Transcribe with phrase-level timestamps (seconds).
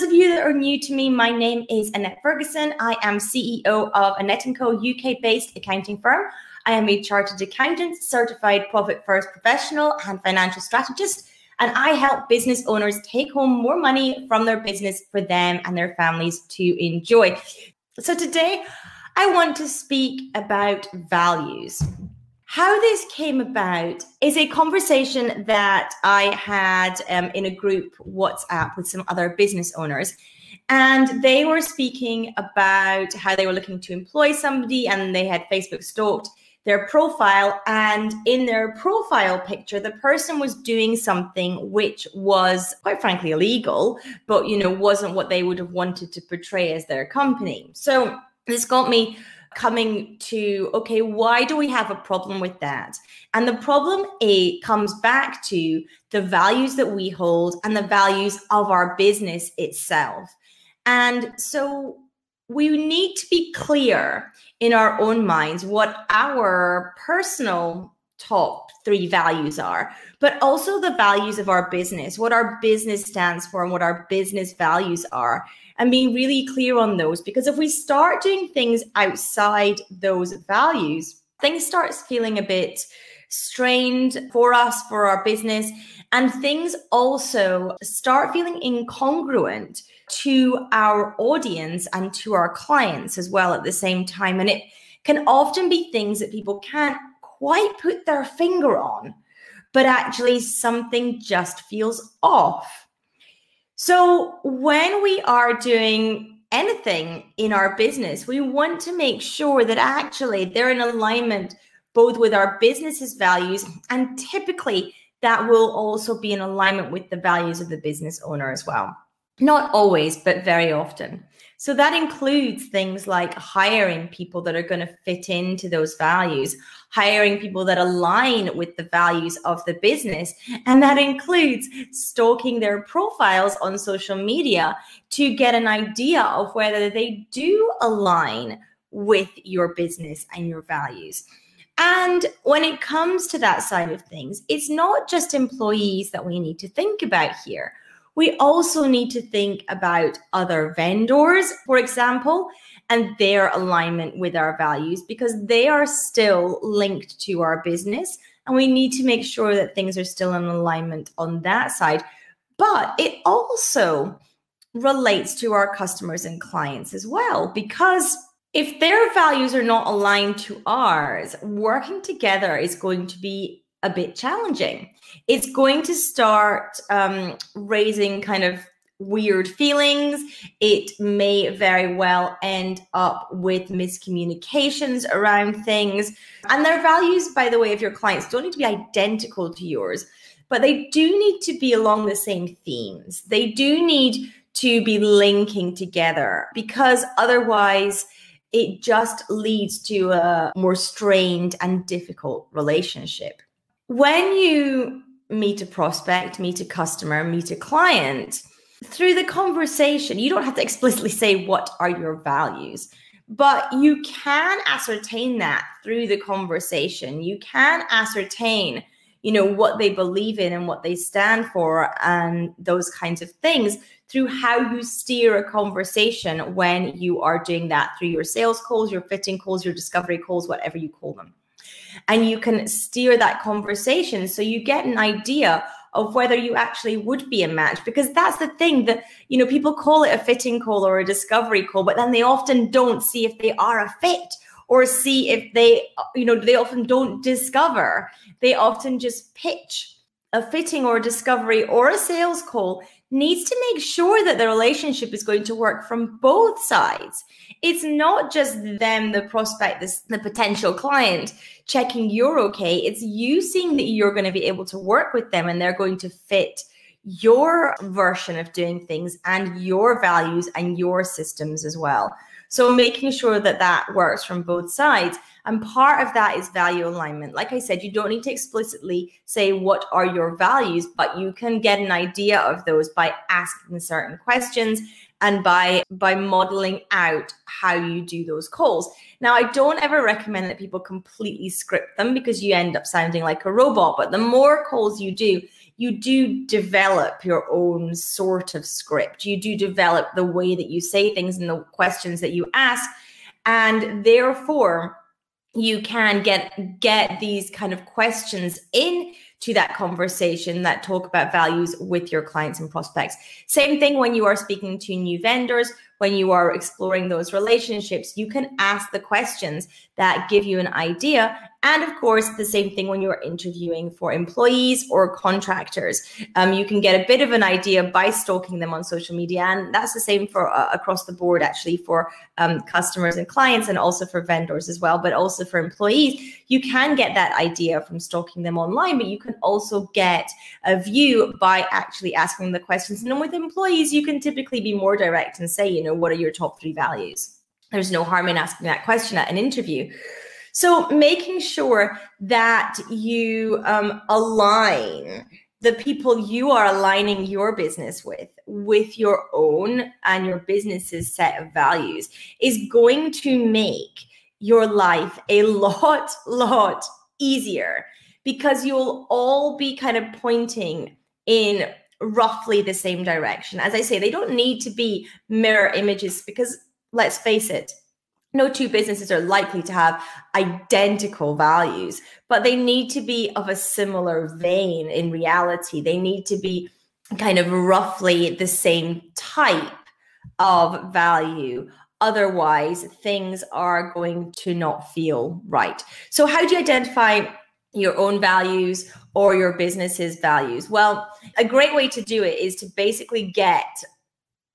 [0.00, 2.72] those of you that are new to me, my name is Annette Ferguson.
[2.80, 4.72] I am CEO of Annette & Co.
[4.78, 6.30] UK-based accounting firm.
[6.64, 11.28] I am a chartered accountant, certified profit first professional, and financial strategist.
[11.58, 15.76] And I help business owners take home more money from their business for them and
[15.76, 17.38] their families to enjoy.
[17.98, 18.64] So today,
[19.16, 21.82] I want to speak about values.
[22.52, 28.76] How this came about is a conversation that I had um, in a group WhatsApp
[28.76, 30.16] with some other business owners.
[30.68, 35.44] And they were speaking about how they were looking to employ somebody and they had
[35.48, 36.28] Facebook stalked
[36.64, 37.62] their profile.
[37.68, 44.00] And in their profile picture, the person was doing something which was quite frankly illegal,
[44.26, 47.70] but you know, wasn't what they would have wanted to portray as their company.
[47.74, 49.18] So this got me
[49.54, 52.96] coming to okay why do we have a problem with that?
[53.34, 58.38] And the problem a comes back to the values that we hold and the values
[58.50, 60.30] of our business itself.
[60.86, 61.98] And so
[62.48, 69.58] we need to be clear in our own minds what our personal top three values
[69.58, 73.82] are, but also the values of our business, what our business stands for, and what
[73.82, 75.44] our business values are
[75.78, 77.22] and being really clear on those.
[77.22, 82.80] Because if we start doing things outside those values, things start feeling a bit
[83.30, 85.70] strained for us, for our business.
[86.12, 93.54] And things also start feeling incongruent to our audience and to our clients as well
[93.54, 94.40] at the same time.
[94.40, 94.64] And it
[95.04, 96.98] can often be things that people can't
[97.40, 99.14] quite put their finger on,
[99.72, 102.86] but actually something just feels off.
[103.76, 109.78] So, when we are doing anything in our business, we want to make sure that
[109.78, 111.56] actually they're in alignment
[111.94, 117.16] both with our business's values and typically that will also be in alignment with the
[117.16, 118.94] values of the business owner as well.
[119.40, 121.24] Not always, but very often.
[121.60, 126.56] So that includes things like hiring people that are going to fit into those values,
[126.88, 130.32] hiring people that align with the values of the business.
[130.64, 134.74] And that includes stalking their profiles on social media
[135.10, 138.58] to get an idea of whether they do align
[138.90, 141.24] with your business and your values.
[141.76, 146.40] And when it comes to that side of things, it's not just employees that we
[146.40, 147.74] need to think about here
[148.16, 152.48] we also need to think about other vendors, for example,
[152.88, 158.18] and their alignment with our values because they are still linked to our business.
[158.46, 162.02] And we need to make sure that things are still in alignment on that side.
[162.58, 164.18] But it also
[164.74, 168.16] relates to our customers and clients as well because
[168.52, 173.90] if their values are not aligned to ours, working together is going to be a
[173.90, 174.90] bit challenging.
[175.26, 178.60] It's going to start um, raising kind of
[178.98, 180.22] weird feelings.
[180.60, 186.12] It may very well end up with miscommunications around things.
[186.48, 189.66] And their values, by the way, of your clients don't need to be identical to
[189.66, 190.06] yours,
[190.48, 193.22] but they do need to be along the same themes.
[193.22, 198.06] They do need to be linking together because otherwise,
[198.52, 203.42] it just leads to a more strained and difficult relationship
[203.90, 208.44] when you meet a prospect, meet a customer, meet a client,
[208.84, 212.88] through the conversation, you don't have to explicitly say what are your values,
[213.28, 217.20] but you can ascertain that through the conversation.
[217.20, 218.84] You can ascertain,
[219.22, 223.32] you know, what they believe in and what they stand for and those kinds of
[223.42, 228.60] things through how you steer a conversation when you are doing that through your sales
[228.60, 231.34] calls, your fitting calls, your discovery calls, whatever you call them
[232.08, 236.96] and you can steer that conversation so you get an idea of whether you actually
[236.96, 237.84] would be a match.
[237.84, 241.04] Because that's the thing that you know people call it a fitting call or a
[241.04, 244.34] discovery call but then they often don't see if they are a fit
[244.68, 245.82] or see if they
[246.14, 248.10] you know they often don't discover.
[248.40, 249.96] They often just pitch
[250.32, 254.46] a fitting or a discovery or a sales call needs to make sure that the
[254.46, 257.24] relationship is going to work from both sides.
[257.62, 261.34] It's not just them, the prospect, this, the potential client,
[261.66, 262.76] checking you're okay.
[262.76, 265.76] It's you seeing that you're going to be able to work with them and they're
[265.76, 266.62] going to fit
[267.04, 272.14] your version of doing things and your values and your systems as well.
[272.50, 275.16] So making sure that that works from both sides.
[275.44, 277.32] And part of that is value alignment.
[277.32, 281.32] Like I said, you don't need to explicitly say what are your values, but you
[281.32, 284.80] can get an idea of those by asking certain questions
[285.20, 288.90] and by by modeling out how you do those calls.
[289.20, 293.22] Now, I don't ever recommend that people completely script them because you end up sounding
[293.22, 295.40] like a robot, but the more calls you do,
[295.80, 299.24] you do develop your own sort of script.
[299.24, 302.84] You do develop the way that you say things and the questions that you ask.
[303.46, 304.98] And therefore,
[305.54, 311.32] you can get get these kind of questions in to that conversation that talk about
[311.32, 313.16] values with your clients and prospects.
[313.46, 318.16] Same thing when you are speaking to new vendors, when you are exploring those relationships,
[318.16, 322.74] you can ask the questions that give you an idea and of course, the same
[322.74, 326.00] thing when you're interviewing for employees or contractors.
[326.34, 329.42] Um, you can get a bit of an idea by stalking them on social media.
[329.42, 333.68] And that's the same for uh, across the board, actually, for um, customers and clients,
[333.68, 336.34] and also for vendors as well, but also for employees.
[336.46, 340.30] You can get that idea from stalking them online, but you can also get
[340.64, 343.02] a view by actually asking the questions.
[343.02, 346.16] And with employees, you can typically be more direct and say, you know, what are
[346.16, 347.36] your top three values?
[347.72, 349.92] There's no harm in asking that question at an interview.
[350.52, 355.26] So making sure that you um, align
[355.60, 361.40] the people you are aligning your business with with your own and your business's set
[361.40, 362.08] of values
[362.40, 364.00] is going to make
[364.38, 366.82] your life a lot lot
[367.18, 367.84] easier
[368.24, 370.96] because you'll all be kind of pointing
[371.26, 371.68] in
[372.00, 376.56] roughly the same direction as i say they don't need to be mirror images because
[376.92, 377.72] let's face it
[378.32, 380.02] no two businesses are likely to have
[380.36, 385.80] identical values, but they need to be of a similar vein in reality.
[385.80, 386.70] They need to be
[387.18, 389.72] kind of roughly the same type
[390.38, 391.68] of value.
[392.00, 395.82] Otherwise, things are going to not feel right.
[396.10, 397.26] So, how do you identify
[397.72, 400.70] your own values or your business's values?
[400.70, 401.08] Well,
[401.38, 403.66] a great way to do it is to basically get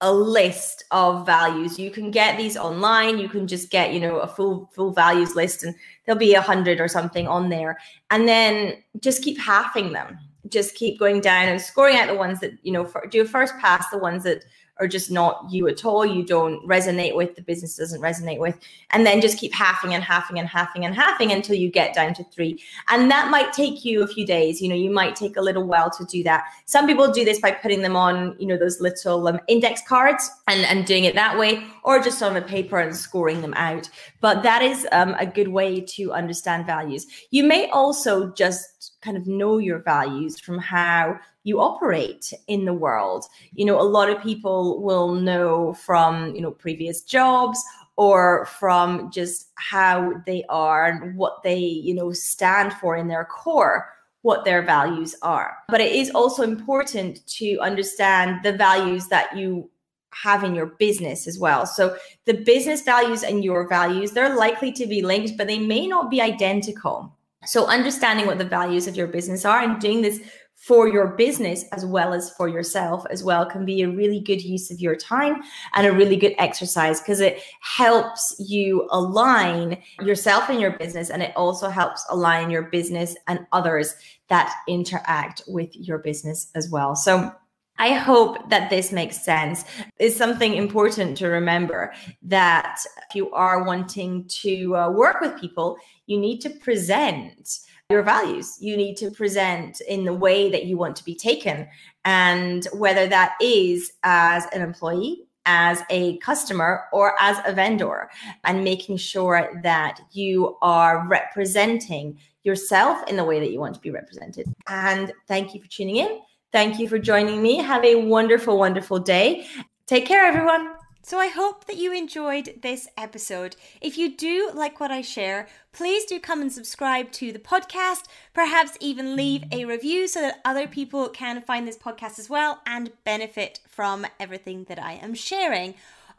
[0.00, 1.78] a list of values.
[1.78, 3.18] You can get these online.
[3.18, 5.74] You can just get, you know, a full full values list, and
[6.04, 7.78] there'll be a hundred or something on there.
[8.10, 10.18] And then just keep halving them.
[10.48, 12.84] Just keep going down and scoring out the ones that you know.
[12.84, 14.44] For, do a first pass the ones that
[14.80, 18.58] are just not you at all, you don't resonate with, the business doesn't resonate with,
[18.90, 22.14] and then just keep halving and halving and halving and halving until you get down
[22.14, 22.60] to three.
[22.88, 24.60] And that might take you a few days.
[24.60, 26.44] You know, you might take a little while to do that.
[26.64, 30.30] Some people do this by putting them on, you know, those little um, index cards
[30.48, 33.88] and, and doing it that way, or just on a paper and scoring them out.
[34.20, 37.06] But that is um, a good way to understand values.
[37.30, 42.74] You may also just kind of know your values from how you operate in the
[42.74, 43.24] world.
[43.54, 47.62] You know, a lot of people will know from, you know, previous jobs
[47.96, 53.24] or from just how they are and what they, you know, stand for in their
[53.24, 53.88] core
[54.22, 55.56] what their values are.
[55.68, 59.70] But it is also important to understand the values that you
[60.12, 61.66] have in your business as well.
[61.66, 65.86] So the business values and your values, they're likely to be linked, but they may
[65.86, 67.16] not be identical.
[67.46, 70.20] So understanding what the values of your business are and doing this
[70.60, 74.42] for your business as well as for yourself as well can be a really good
[74.42, 75.40] use of your time
[75.74, 81.22] and a really good exercise because it helps you align yourself and your business and
[81.22, 83.94] it also helps align your business and others
[84.28, 86.94] that interact with your business as well.
[86.94, 87.32] So
[87.80, 89.64] I hope that this makes sense.
[89.98, 95.78] It's something important to remember that if you are wanting to uh, work with people,
[96.04, 98.58] you need to present your values.
[98.60, 101.66] You need to present in the way that you want to be taken.
[102.04, 108.10] And whether that is as an employee, as a customer, or as a vendor,
[108.44, 113.80] and making sure that you are representing yourself in the way that you want to
[113.80, 114.52] be represented.
[114.68, 116.20] And thank you for tuning in.
[116.52, 117.58] Thank you for joining me.
[117.58, 119.46] Have a wonderful, wonderful day.
[119.86, 120.74] Take care, everyone.
[121.02, 123.56] So I hope that you enjoyed this episode.
[123.80, 128.04] If you do like what I share, please do come and subscribe to the podcast,
[128.34, 132.60] perhaps even leave a review so that other people can find this podcast as well
[132.66, 135.74] and benefit from everything that I am sharing.